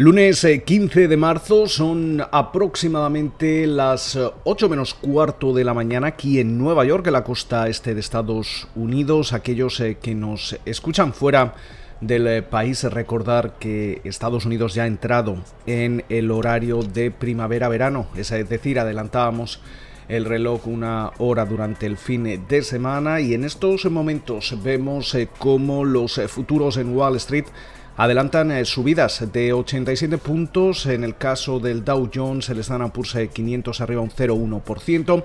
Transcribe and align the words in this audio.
Lunes 0.00 0.46
15 0.64 1.02
eh, 1.02 1.08
de 1.08 1.16
marzo 1.16 1.66
son 1.66 2.22
aproximadamente 2.30 3.66
las 3.66 4.16
8 4.44 4.66
eh, 4.66 4.68
menos 4.68 4.94
cuarto 4.94 5.52
de 5.52 5.64
la 5.64 5.74
mañana 5.74 6.06
aquí 6.06 6.38
en 6.38 6.56
Nueva 6.56 6.84
York, 6.84 7.08
en 7.08 7.14
la 7.14 7.24
costa 7.24 7.66
este 7.66 7.94
de 7.94 8.00
Estados 8.00 8.68
Unidos. 8.76 9.32
Aquellos 9.32 9.80
eh, 9.80 9.98
que 10.00 10.14
nos 10.14 10.56
escuchan 10.64 11.12
fuera 11.12 11.56
del 12.00 12.44
país, 12.44 12.84
recordar 12.84 13.58
que 13.58 14.00
Estados 14.04 14.46
Unidos 14.46 14.74
ya 14.74 14.84
ha 14.84 14.86
entrado 14.86 15.38
en 15.66 16.04
el 16.08 16.30
horario 16.30 16.84
de 16.84 17.10
primavera-verano, 17.10 18.06
es 18.16 18.30
decir, 18.48 18.78
adelantábamos 18.78 19.60
el 20.08 20.26
reloj 20.26 20.68
una 20.68 21.10
hora 21.18 21.44
durante 21.44 21.86
el 21.86 21.96
fin 21.96 22.46
de 22.48 22.62
semana 22.62 23.20
y 23.20 23.34
en 23.34 23.42
estos 23.42 23.84
momentos 23.90 24.56
vemos 24.62 25.16
cómo 25.38 25.84
los 25.84 26.20
futuros 26.28 26.76
en 26.76 26.96
Wall 26.96 27.16
Street 27.16 27.46
adelantan 27.98 28.50
eh, 28.52 28.64
subidas 28.64 29.30
de 29.32 29.52
87 29.52 30.16
puntos. 30.18 30.86
En 30.86 31.02
el 31.04 31.16
caso 31.16 31.60
del 31.60 31.84
Dow 31.84 32.08
Jones, 32.14 32.48
el 32.48 32.60
Standard 32.60 32.92
Poor's 32.92 33.18
500 33.32 33.80
arriba 33.80 34.00
un 34.00 34.10
0,1% 34.10 35.24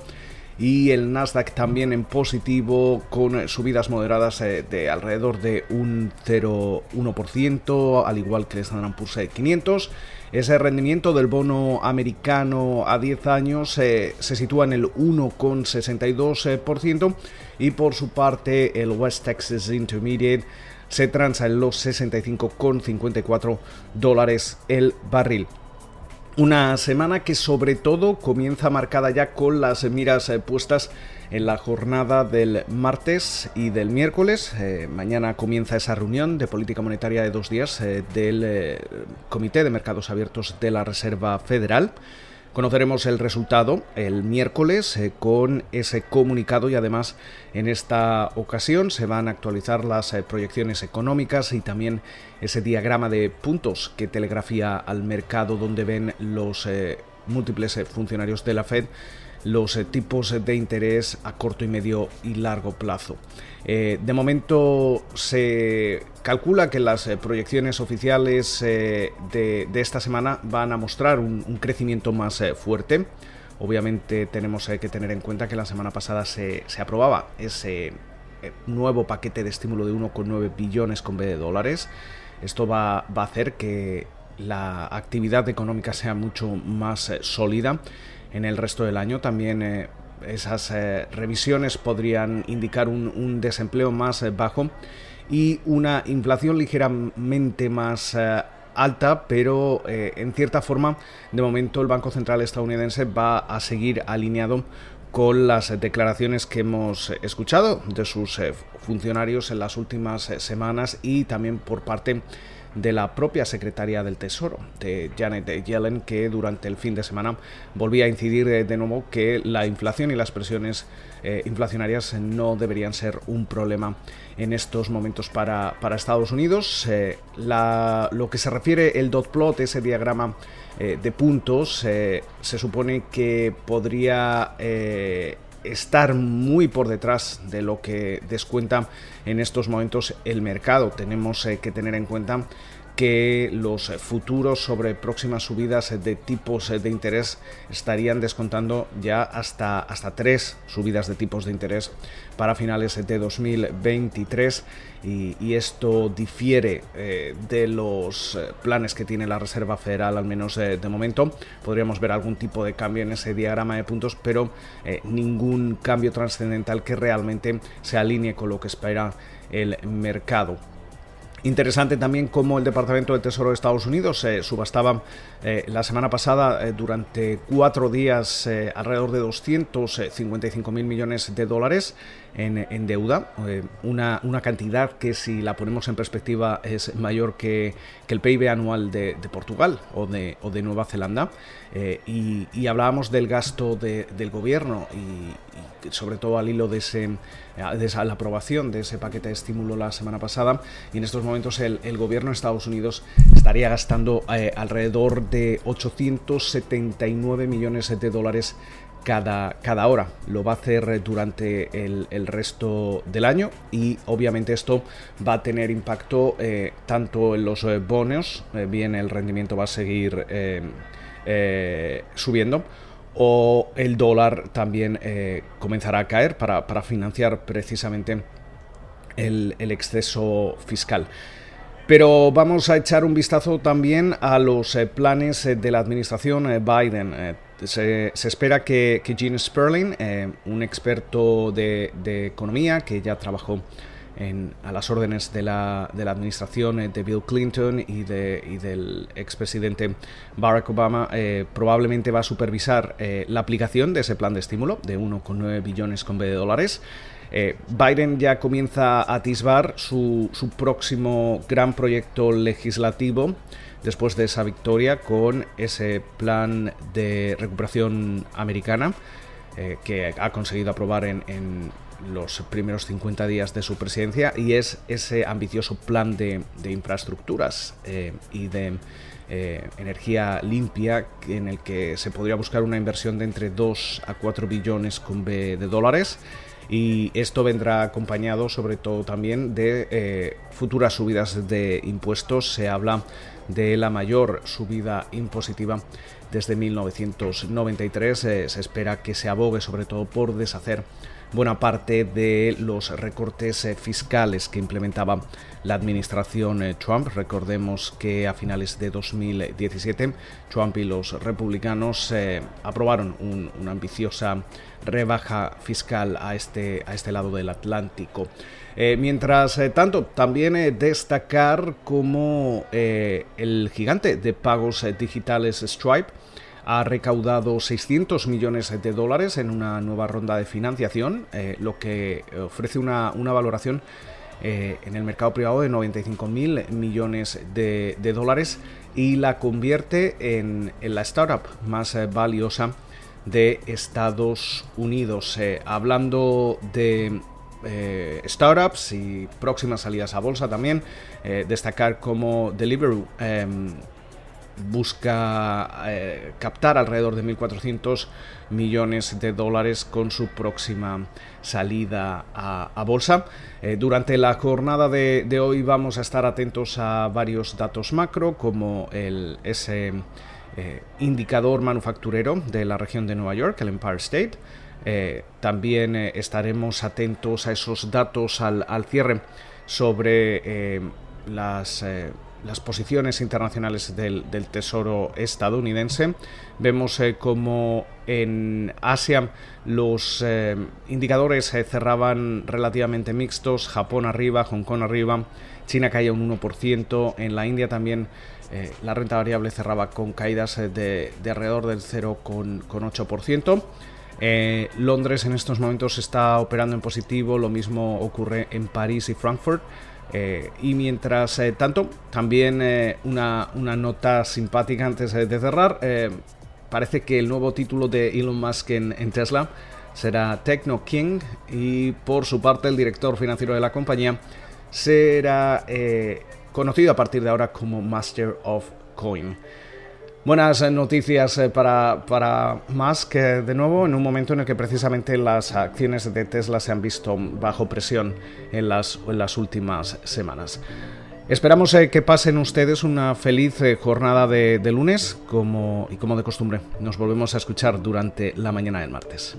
y 0.59 0.91
el 0.91 1.11
Nasdaq 1.13 1.53
también 1.53 1.93
en 1.93 2.03
positivo 2.03 3.01
con 3.09 3.47
subidas 3.47 3.89
moderadas 3.89 4.41
eh, 4.41 4.63
de 4.69 4.89
alrededor 4.89 5.39
de 5.39 5.63
un 5.69 6.11
0,1%, 6.25 8.03
al 8.05 8.17
igual 8.17 8.45
que 8.47 8.57
el 8.57 8.63
Standard 8.63 8.95
Poor's 8.95 9.17
500. 9.31 9.91
Ese 10.31 10.57
rendimiento 10.57 11.13
del 11.13 11.27
bono 11.27 11.79
americano 11.83 12.85
a 12.87 12.97
10 12.97 13.27
años 13.27 13.77
eh, 13.77 14.15
se 14.17 14.35
sitúa 14.35 14.65
en 14.65 14.73
el 14.73 14.85
1,62% 14.85 17.13
y 17.59 17.69
por 17.69 17.93
su 17.93 18.09
parte 18.09 18.81
el 18.81 18.89
West 18.89 19.25
Texas 19.25 19.69
Intermediate 19.69 20.43
se 20.93 21.07
transa 21.07 21.47
en 21.47 21.59
los 21.59 21.83
65,54 21.87 23.57
dólares 23.95 24.59
el 24.67 24.93
barril. 25.09 25.47
Una 26.37 26.77
semana 26.77 27.23
que 27.23 27.33
sobre 27.33 27.73
todo 27.73 28.19
comienza 28.19 28.69
marcada 28.69 29.09
ya 29.09 29.33
con 29.33 29.59
las 29.59 29.83
miras 29.85 30.29
eh, 30.29 30.37
puestas 30.37 30.91
en 31.31 31.47
la 31.47 31.57
jornada 31.57 32.23
del 32.25 32.63
martes 32.67 33.49
y 33.55 33.71
del 33.71 33.89
miércoles. 33.89 34.53
Eh, 34.59 34.87
mañana 34.87 35.35
comienza 35.35 35.77
esa 35.77 35.95
reunión 35.95 36.37
de 36.37 36.45
política 36.45 36.83
monetaria 36.83 37.23
de 37.23 37.31
dos 37.31 37.49
días 37.49 37.81
eh, 37.81 38.03
del 38.13 38.79
Comité 39.29 39.63
de 39.63 39.71
Mercados 39.71 40.11
Abiertos 40.11 40.55
de 40.59 40.69
la 40.69 40.83
Reserva 40.83 41.39
Federal. 41.39 41.91
Conoceremos 42.53 43.07
el 43.07 43.17
resultado 43.17 43.81
el 43.95 44.21
miércoles 44.21 44.95
eh, 44.97 45.11
con 45.17 45.63
ese 45.71 46.03
comunicado 46.03 46.69
y 46.69 46.75
además 46.75 47.15
en 47.55 47.67
esta 47.67 48.29
ocasión 48.35 48.91
se 48.91 49.07
van 49.07 49.27
a 49.27 49.31
actualizar 49.31 49.83
las 49.83 50.13
eh, 50.13 50.21
proyecciones 50.21 50.83
económicas 50.83 51.51
y 51.51 51.61
también 51.61 52.01
ese 52.41 52.61
diagrama 52.61 53.09
de 53.09 53.31
puntos 53.31 53.91
que 53.97 54.07
telegrafía 54.07 54.77
al 54.77 55.01
mercado 55.01 55.57
donde 55.57 55.83
ven 55.83 56.13
los 56.19 56.67
eh, 56.67 56.99
múltiples 57.25 57.79
funcionarios 57.91 58.45
de 58.45 58.53
la 58.53 58.63
Fed 58.63 58.85
los 59.43 59.75
eh, 59.75 59.85
tipos 59.85 60.33
de 60.45 60.55
interés 60.55 61.17
a 61.23 61.33
corto 61.33 61.65
y 61.65 61.67
medio 61.67 62.09
y 62.23 62.35
largo 62.35 62.71
plazo. 62.71 63.17
Eh, 63.65 63.99
de 64.01 64.13
momento 64.13 65.03
se 65.13 66.03
calcula 66.21 66.69
que 66.69 66.79
las 66.79 67.07
eh, 67.07 67.17
proyecciones 67.17 67.79
oficiales 67.79 68.59
de, 68.59 69.69
esta 69.73 69.99
semana 69.99 70.39
van 70.43 70.71
a 70.71 70.77
mostrar 70.77 71.19
un, 71.19 71.41
crecimiento 71.59 72.11
más 72.11 72.43
fuerte. 72.57 73.05
Obviamente 73.59 74.25
tenemos 74.25 74.67
que 74.67 74.89
tener 74.89 75.11
en 75.11 75.21
cuenta 75.21 75.47
que 75.47 75.55
la 75.55 75.65
semana 75.65 75.91
pasada 75.91 76.25
se, 76.25 76.63
aprobaba 76.79 77.29
ese 77.37 77.93
nuevo 78.67 79.07
paquete 79.07 79.43
de 79.43 79.49
estímulo 79.49 79.85
de 79.85 79.93
1,9 79.93 80.55
billones 80.57 81.01
con 81.01 81.15
B 81.15 81.25
de 81.25 81.37
dólares. 81.37 81.87
Esto 82.41 82.67
va, 82.67 83.05
va 83.15 83.21
a 83.21 83.25
hacer 83.25 83.53
que 83.53 84.07
la 84.37 84.87
actividad 84.87 85.47
económica 85.47 85.93
sea 85.93 86.13
mucho 86.13 86.47
más 86.47 87.13
sólida 87.21 87.79
en 88.33 88.45
el 88.45 88.57
resto 88.57 88.83
del 88.83 88.97
año. 88.97 89.21
También 89.21 89.61
eh, 89.61 89.87
esas 90.27 90.71
eh, 90.71 91.07
revisiones 91.11 91.77
podrían 91.77 92.43
indicar 92.47 92.89
un, 92.89 93.39
desempleo 93.39 93.91
más 93.91 94.21
eh, 94.23 94.31
bajo 94.31 94.69
y 95.29 95.61
una 95.65 96.03
inflación 96.05 96.57
ligeramente 96.57 97.69
más 97.69 98.17
alta, 98.75 99.25
pero 99.27 99.83
en 99.85 100.33
cierta 100.33 100.61
forma, 100.61 100.97
de 101.31 101.41
momento 101.41 101.79
el 101.79 101.87
Banco 101.87 102.11
Central 102.11 102.41
estadounidense 102.41 103.05
va 103.05 103.37
a 103.37 103.61
seguir 103.61 104.03
alineado 104.05 104.65
con 105.11 105.47
las 105.47 105.79
declaraciones 105.79 106.45
que 106.45 106.59
hemos 106.59 107.11
escuchado 107.21 107.81
de 107.87 108.03
sus 108.03 108.41
funcionarios 108.79 109.49
en 109.51 109.59
las 109.59 109.77
últimas 109.77 110.23
semanas 110.23 110.99
y 111.01 111.23
también 111.23 111.57
por 111.57 111.83
parte 111.83 112.21
de 112.75 112.91
la 112.91 113.15
propia 113.15 113.45
secretaria 113.45 114.03
del 114.03 114.17
Tesoro, 114.17 114.59
de 114.79 115.11
Janet 115.17 115.63
Yellen, 115.63 116.01
que 116.01 116.29
durante 116.29 116.67
el 116.67 116.77
fin 116.77 116.95
de 116.95 117.03
semana 117.03 117.37
volvía 117.75 118.05
a 118.05 118.07
incidir 118.07 118.65
de 118.65 118.77
nuevo 118.77 119.05
que 119.11 119.41
la 119.43 119.65
inflación 119.65 120.11
y 120.11 120.15
las 120.15 120.31
presiones 120.31 120.85
eh, 121.25 121.41
inflacionarias 121.45 122.13
no 122.15 122.57
deberían 122.57 122.93
ser 122.93 123.19
un 123.27 123.45
problema 123.45 123.95
en 124.37 124.51
estos 124.51 124.89
momentos 124.89 125.29
para, 125.29 125.77
Estados 125.95 126.33
Unidos. 126.33 126.85
Eh, 126.89 127.17
lo 127.37 128.29
que 128.29 128.37
se 128.37 128.49
refiere 128.49 128.99
el 128.99 129.09
dot 129.09 129.29
plot, 129.29 129.61
ese 129.61 129.79
diagrama 129.79 130.35
eh, 130.79 130.97
de 131.01 131.11
puntos, 131.13 131.79
se 131.79 132.57
supone 132.57 133.03
que 133.09 133.53
podría 133.65 134.55
estar 135.63 136.13
muy 136.13 136.67
por 136.67 136.87
detrás 136.87 137.41
de 137.49 137.61
lo 137.61 137.81
que 137.81 138.21
descuenta 138.29 138.89
en 139.25 139.39
estos 139.39 139.69
momentos 139.69 140.15
el 140.25 140.41
mercado. 140.41 140.89
Tenemos 140.89 141.45
eh, 141.45 141.59
que 141.61 141.71
tener 141.71 141.95
en 141.95 142.05
cuenta 142.05 142.45
que 142.95 143.49
los 143.51 143.91
futuros 143.97 144.63
sobre 144.63 144.93
próximas 144.95 145.43
subidas 145.43 146.03
de 146.03 146.15
tipos 146.15 146.69
de 146.69 146.89
interés 146.89 147.39
estarían 147.69 148.21
descontando 148.21 148.87
ya 149.01 149.23
hasta, 149.23 149.79
hasta 149.79 150.15
tres 150.15 150.57
subidas 150.67 151.07
de 151.07 151.15
tipos 151.15 151.45
de 151.45 151.51
interés 151.51 151.91
para 152.37 152.55
finales 152.55 153.05
de 153.05 153.17
2023 153.19 154.63
y, 155.03 155.53
esto 155.53 156.09
difiere 156.09 156.81
eh, 156.95 157.35
de 157.49 157.67
los 157.67 158.35
eh, 158.35 158.53
planes 158.63 158.95
que 158.95 159.05
tiene 159.05 159.27
la 159.27 159.37
Reserva 159.37 159.77
Federal 159.77 160.17
al 160.17 160.25
menos 160.25 160.55
de 160.55 160.89
momento. 160.89 161.35
Podríamos 161.63 161.99
ver 161.99 162.11
algún 162.11 162.35
tipo 162.35 162.63
de 162.63 162.73
cambio 162.73 163.03
en 163.03 163.11
ese 163.11 163.33
diagrama 163.33 163.75
de 163.75 163.83
puntos, 163.83 164.17
pero 164.21 164.51
eh, 164.85 165.01
ningún 165.03 165.77
cambio 165.81 166.11
trascendental 166.11 166.83
que 166.83 166.95
realmente 166.95 167.59
se 167.81 167.97
alinee 167.97 168.33
con 168.33 168.49
lo 168.49 168.59
que 168.59 168.67
espera 168.67 169.13
el 169.51 169.77
mercado. 169.85 170.72
Interesante 171.45 171.97
también 171.97 172.27
cómo 172.27 172.57
el 172.57 172.63
Departamento 172.63 173.11
del 173.11 173.21
Tesoro 173.21 173.49
de 173.49 173.55
Estados 173.55 173.85
Unidos 173.85 174.23
eh, 174.23 174.41
subastaba 174.43 175.03
eh, 175.43 175.65
la 175.67 175.83
semana 175.83 176.09
pasada 176.09 176.65
eh, 176.65 176.71
durante 176.71 177.37
cuatro 177.49 177.89
días 177.89 178.47
alrededor 178.73 179.11
de 179.11 179.19
255 179.19 180.71
mil 180.71 180.85
millones 180.85 181.35
de 181.35 181.45
dólares 181.45 181.95
en, 182.35 182.87
deuda, 182.87 183.31
una, 183.83 184.41
cantidad 184.41 184.93
que 184.93 185.13
si 185.13 185.41
la 185.41 185.55
ponemos 185.55 185.87
en 185.87 185.95
perspectiva 185.95 186.61
es 186.63 186.95
mayor 186.95 187.35
que, 187.37 187.75
el 188.07 188.21
PIB 188.21 188.49
anual 188.49 188.89
de, 188.89 189.15
Portugal 189.31 189.79
o 189.93 190.07
de, 190.07 190.37
o 190.41 190.49
de, 190.49 190.61
Nueva 190.61 190.85
Zelanda. 190.85 191.29
Y, 192.05 192.67
hablábamos 192.67 193.11
del 193.11 193.27
gasto 193.27 193.75
del 193.75 194.29
gobierno 194.31 194.87
y, 194.93 195.89
sobre 195.91 196.17
todo 196.17 196.39
al 196.39 196.49
hilo 196.49 196.67
de, 196.67 196.77
ese, 196.77 197.09
de 197.55 198.05
la 198.05 198.13
aprobación 198.13 198.71
de 198.71 198.79
ese 198.79 198.97
paquete 198.97 199.29
de 199.29 199.33
estímulo 199.33 199.75
la 199.75 199.91
semana 199.91 200.19
pasada. 200.19 200.61
Y 200.93 200.97
en 200.97 201.03
estos 201.03 201.23
momentos 201.23 201.59
el, 201.59 201.79
el 201.83 201.97
gobierno 201.97 202.29
de 202.29 202.33
Estados 202.33 202.67
Unidos 202.67 203.03
estaría 203.35 203.69
gastando 203.69 204.23
eh, 204.33 204.51
alrededor 204.55 205.29
de 205.29 205.61
879 205.65 207.47
millones 207.47 207.99
de 207.99 208.09
dólares 208.09 208.55
cada, 209.03 209.57
cada, 209.61 209.85
hora. 209.87 210.07
Lo 210.27 210.43
va 210.43 210.53
a 210.53 210.55
hacer 210.55 211.03
durante 211.03 211.85
el, 211.85 212.07
el, 212.09 212.25
resto 212.25 213.03
del 213.05 213.25
año 213.25 213.51
y 213.69 213.99
obviamente 214.05 214.53
esto 214.53 214.83
va 215.27 215.33
a 215.33 215.43
tener 215.43 215.69
impacto 215.71 216.35
eh, 216.39 216.71
tanto 216.85 217.35
en 217.35 217.43
los 217.43 217.65
eh, 217.65 217.79
bonos, 217.79 218.45
bien 218.69 218.95
el 218.95 219.09
rendimiento 219.09 219.57
va 219.57 219.65
a 219.65 219.67
seguir 219.67 220.25
subiendo, 222.15 222.63
o 223.15 223.71
el 223.75 223.97
dólar 223.97 224.49
también 224.49 224.99
eh, 225.01 225.43
comenzará 225.59 225.99
a 225.99 226.07
caer 226.07 226.37
para, 226.37 226.81
financiar 226.81 227.45
precisamente 227.45 228.23
el, 229.15 229.55
exceso 229.59 230.57
fiscal. 230.65 231.07
Pero 231.85 232.31
vamos 232.31 232.69
a 232.69 232.77
echar 232.77 233.03
un 233.03 233.13
vistazo 233.13 233.59
también 233.59 234.15
a 234.21 234.39
los 234.39 234.75
eh, 234.75 234.87
planes 234.87 235.45
eh, 235.45 235.55
de 235.55 235.69
la 235.69 235.79
administración 235.79 236.63
Biden. 236.63 237.37
Se, 237.63 238.11
espera 238.13 238.63
que, 238.63 239.01
que 239.03 239.15
Gene 239.15 239.37
Sperling, 239.39 239.95
un 240.45 240.63
experto 240.63 241.51
de, 241.51 241.91
economía 242.25 242.81
que 242.81 243.01
ya 243.01 243.17
trabajó 243.17 243.61
a 244.63 244.71
las 244.71 244.89
órdenes 244.89 245.33
de 245.33 245.41
la, 245.41 245.89
de 245.93 246.05
la, 246.05 246.11
administración 246.11 246.79
eh, 246.79 246.89
de 246.89 247.03
Bill 247.03 247.21
Clinton 247.25 247.83
y, 247.85 248.03
de, 248.03 248.43
y 248.47 248.57
del 248.57 249.09
expresidente 249.15 249.95
Barack 250.37 250.69
Obama, 250.69 251.09
eh, 251.11 251.45
probablemente 251.51 252.11
va 252.11 252.19
a 252.19 252.23
supervisar 252.23 252.95
eh, 252.99 253.25
la 253.27 253.39
aplicación 253.39 253.93
de 253.93 254.01
ese 254.01 254.15
plan 254.15 254.33
de 254.33 254.39
estímulo 254.39 254.79
de 254.83 254.99
1,9 254.99 255.63
billones 255.63 256.03
con 256.03 256.17
B 256.17 256.27
de 256.27 256.35
dólares. 256.35 256.81
Biden 257.67 258.19
ya 258.19 258.37
comienza 258.37 259.01
a 259.01 259.15
atisbar 259.15 259.73
su, 259.75 260.29
su 260.33 260.49
próximo 260.49 261.41
gran 261.49 261.73
proyecto 261.73 262.31
legislativo 262.31 263.33
después 263.81 264.15
de 264.15 264.25
esa 264.25 264.43
victoria 264.43 264.99
con 264.99 265.47
ese 265.57 266.03
plan 266.17 266.75
de 266.93 267.35
recuperación 267.39 268.23
americana 268.35 268.93
que 269.83 270.13
ha 270.15 270.31
conseguido 270.31 270.69
aprobar 270.69 271.05
en, 271.05 271.71
los 272.11 272.41
primeros 272.49 272.85
50 272.85 273.27
días 273.27 273.53
de 273.53 273.61
su 273.61 273.75
presidencia 273.75 274.33
y 274.35 274.53
es 274.53 274.79
ese 274.87 275.25
ambicioso 275.25 275.75
plan 275.75 276.17
de, 276.17 276.43
infraestructuras 276.65 277.75
eh, 277.85 278.13
y 278.31 278.47
de 278.47 278.73
eh, 279.29 279.69
energía 279.77 280.41
limpia 280.43 281.07
en 281.27 281.47
el 281.47 281.59
que 281.59 281.97
se 281.97 282.11
podría 282.11 282.35
buscar 282.35 282.63
una 282.63 282.77
inversión 282.77 283.17
de 283.17 283.25
entre 283.25 283.49
2 283.49 284.01
a 284.05 284.13
4 284.15 284.47
billones 284.47 285.01
de 285.25 285.57
dólares 285.57 286.19
y 286.69 287.11
esto 287.13 287.43
vendrá 287.43 287.83
acompañado 287.83 288.49
sobre 288.49 288.77
todo 288.77 289.03
también 289.03 289.53
de 289.53 290.37
futuras 290.51 290.93
subidas 290.93 291.47
de 291.47 291.81
impuestos. 291.83 292.53
Se 292.53 292.69
habla 292.69 293.03
de 293.47 293.77
la 293.77 293.89
mayor 293.89 294.41
subida 294.45 295.07
impositiva 295.11 295.81
desde 296.31 296.55
1993. 296.55 298.23
Eh, 298.23 298.49
se 298.49 298.59
espera 298.59 299.01
que 299.01 299.13
se 299.13 299.29
abogue 299.29 299.61
sobre 299.61 299.85
todo 299.85 300.05
por 300.05 300.33
deshacer 300.35 300.83
buena 301.33 301.59
parte 301.59 302.05
de 302.05 302.55
los 302.59 302.89
recortes 302.91 303.65
eh, 303.65 303.75
fiscales 303.75 304.47
que 304.47 304.59
implementaba 304.59 305.19
la 305.63 305.73
administración 305.73 306.61
eh, 306.61 306.75
Trump. 306.75 307.07
Recordemos 307.13 307.93
que 307.97 308.27
a 308.27 308.33
finales 308.33 308.79
de 308.79 308.91
2017 308.91 310.13
Trump 310.49 310.77
y 310.77 310.83
los 310.83 311.11
republicanos 311.23 312.13
aprobaron 312.63 313.15
una 313.19 313.71
ambiciosa 313.71 314.43
rebaja 314.85 315.57
fiscal 315.61 316.17
a 316.21 316.35
este, 316.35 316.83
a 316.85 316.93
este 316.93 317.11
lado 317.11 317.31
del 317.31 317.49
Atlántico. 317.49 318.27
mientras 318.75 319.59
tanto, 319.73 320.05
también 320.05 320.77
destacar 320.77 321.75
como 321.83 322.65
el 322.71 323.71
gigante 323.73 324.17
de 324.17 324.33
pagos 324.33 324.85
digitales 324.99 325.63
Stripe 325.65 326.11
ha 326.65 326.83
recaudado 326.83 327.59
600 327.59 328.27
millones 328.27 328.81
de 328.81 328.91
dólares 328.93 329.37
en 329.37 329.49
una 329.49 329.81
nueva 329.81 330.07
ronda 330.07 330.37
de 330.37 330.45
financiación, 330.45 331.25
eh, 331.33 331.55
lo 331.59 331.77
que 331.77 332.23
ofrece 332.41 332.79
una, 332.79 333.11
valoración 333.11 333.81
eh, 334.41 334.77
en 334.83 334.95
el 334.95 335.03
mercado 335.03 335.33
privado 335.33 335.61
de 335.61 335.69
95 335.69 336.27
mil 336.27 336.65
millones 336.69 337.39
de, 337.53 337.95
dólares 338.13 338.59
y 338.95 339.17
la 339.17 339.39
convierte 339.39 340.37
en, 340.37 340.71
la 340.81 341.01
startup 341.01 341.41
más 341.67 341.95
eh, 341.95 342.07
valiosa 342.07 342.73
de 343.25 343.59
Estados 343.67 344.65
Unidos. 344.77 345.39
hablando 345.65 346.59
de 346.73 347.21
startups 348.25 348.91
y 348.91 349.29
próximas 349.39 349.79
salidas 349.81 350.13
a 350.13 350.19
bolsa 350.19 350.49
también, 350.49 350.83
destacar 351.23 352.01
como 352.01 352.51
Deliveroo 352.51 353.07
em, 353.19 353.73
busca 354.57 355.83
eh, 355.87 356.33
captar 356.39 356.77
alrededor 356.77 357.15
de 357.15 357.23
1.400 357.23 358.07
millones 358.49 359.19
de 359.19 359.33
dólares 359.33 359.85
con 359.85 360.11
su 360.11 360.27
próxima 360.27 361.07
salida 361.41 362.25
a, 362.33 362.83
bolsa. 362.85 363.25
Eh, 363.61 363.77
durante 363.77 364.17
la 364.17 364.35
jornada 364.35 364.89
de, 364.89 365.39
hoy 365.39 365.61
vamos 365.61 365.97
a 365.97 366.01
estar 366.01 366.25
atentos 366.25 366.77
a 366.77 367.07
varios 367.07 367.57
datos 367.57 367.93
macro 367.93 368.37
como 368.37 368.89
el, 368.91 369.39
ese 369.43 369.93
eh, 370.55 370.83
indicador 370.99 371.61
manufacturero 371.61 372.35
de 372.35 372.65
la 372.65 372.77
región 372.77 373.07
de 373.07 373.15
Nueva 373.15 373.33
York, 373.33 373.59
el 373.61 373.69
Empire 373.69 373.97
State. 373.97 374.31
también 375.39 375.95
estaremos 375.95 376.83
atentos 376.83 377.47
a 377.47 377.53
esos 377.53 377.89
datos 377.89 378.41
al, 378.41 378.65
al 378.67 378.83
cierre 378.85 379.21
sobre 379.65 380.81
las 381.25 381.85
las 382.45 382.59
posiciones 382.59 383.21
internacionales 383.21 383.95
del, 383.95 384.23
Tesoro 384.51 385.11
estadounidense. 385.15 386.13
Vemos 386.59 386.99
eh, 386.99 387.15
como 387.17 387.85
en 388.05 388.73
Asia 388.81 389.29
los 389.65 390.23
eh, 390.25 390.55
indicadores 390.89 391.53
eh, 391.53 391.63
cerraban 391.63 392.43
relativamente 392.45 393.13
mixtos, 393.13 393.67
Japón 393.67 394.05
arriba, 394.05 394.43
Hong 394.43 394.63
Kong 394.63 394.83
arriba, 394.83 395.23
China 395.65 395.89
caía 395.89 396.11
un 396.11 396.39
1%, 396.39 397.15
en 397.17 397.35
la 397.35 397.47
India 397.47 397.69
también 397.69 398.07
la 398.83 398.93
renta 398.93 399.15
variable 399.15 399.49
cerraba 399.49 399.89
con 399.89 400.13
caídas 400.13 400.57
de, 400.57 401.11
alrededor 401.25 401.65
del 401.65 401.79
0,8%. 401.79 403.63
Londres 404.77 405.25
en 405.25 405.33
estos 405.33 405.59
momentos 405.59 405.97
está 405.97 406.37
operando 406.37 406.75
en 406.75 406.81
positivo, 406.81 407.39
lo 407.39 407.49
mismo 407.49 407.99
ocurre 407.99 408.47
en 408.51 408.67
París 408.67 409.09
y 409.09 409.15
Frankfurt. 409.15 409.63
Eh, 410.11 410.51
y 410.61 410.75
mientras 410.75 411.39
eh, 411.39 411.53
tanto, 411.53 411.89
también 412.09 412.61
eh, 412.61 412.97
una, 413.03 413.49
nota 413.55 414.25
simpática 414.25 414.85
antes 414.85 415.13
de 415.13 415.39
cerrar. 415.39 415.79
parece 416.69 417.01
que 417.01 417.19
el 417.19 417.29
nuevo 417.29 417.53
título 417.53 417.87
de 417.87 418.19
Elon 418.19 418.35
Musk 418.35 418.71
en, 418.71 418.95
en, 418.97 419.11
Tesla 419.11 419.49
será 419.93 420.43
Techno 420.43 420.83
King 420.83 421.19
y 421.49 421.91
por 421.91 422.25
su 422.25 422.41
parte 422.41 422.67
el 422.67 422.75
director 422.75 423.15
financiero 423.15 423.53
de 423.53 423.59
la 423.59 423.71
compañía 423.71 424.19
será 424.71 425.65
conocido 426.51 426.91
a 426.91 426.95
partir 426.95 427.21
de 427.21 427.29
ahora 427.29 427.51
como 427.51 427.81
Master 427.81 428.37
of 428.43 428.69
Coin. 428.95 429.37
Buenas 430.25 430.61
noticias 430.71 431.37
eh, 431.37 431.49
para, 431.49 432.05
para 432.07 432.61
Musk, 432.69 433.13
de 433.13 433.53
nuevo, 433.53 433.85
en 433.85 433.93
un 433.93 434.01
momento 434.01 434.31
en 434.31 434.39
el 434.39 434.45
que 434.45 434.55
precisamente 434.55 435.17
las 435.17 435.51
acciones 435.53 436.13
de 436.13 436.23
Tesla 436.23 436.61
se 436.61 436.71
han 436.71 436.81
visto 436.81 437.17
bajo 437.19 437.67
presión 437.67 438.15
en 438.53 438.69
las, 438.69 439.01
en 439.05 439.17
las 439.17 439.37
últimas 439.37 439.99
semanas. 440.05 440.61
Esperamos 441.27 441.73
eh, 441.73 441.89
que 441.89 442.01
pasen 442.01 442.37
ustedes 442.37 442.85
una 442.85 443.15
feliz 443.15 443.59
eh, 443.59 443.75
jornada 443.75 444.25
de, 444.25 444.59
de 444.59 444.71
lunes 444.71 445.17
como, 445.27 445.89
y 445.91 445.97
como 445.97 446.15
de 446.15 446.23
costumbre. 446.23 446.61
Nos 446.79 446.97
volvemos 446.97 447.35
a 447.35 447.37
escuchar 447.37 447.83
durante 447.83 448.33
la 448.37 448.53
mañana 448.53 448.79
del 448.79 448.91
martes. 448.91 449.35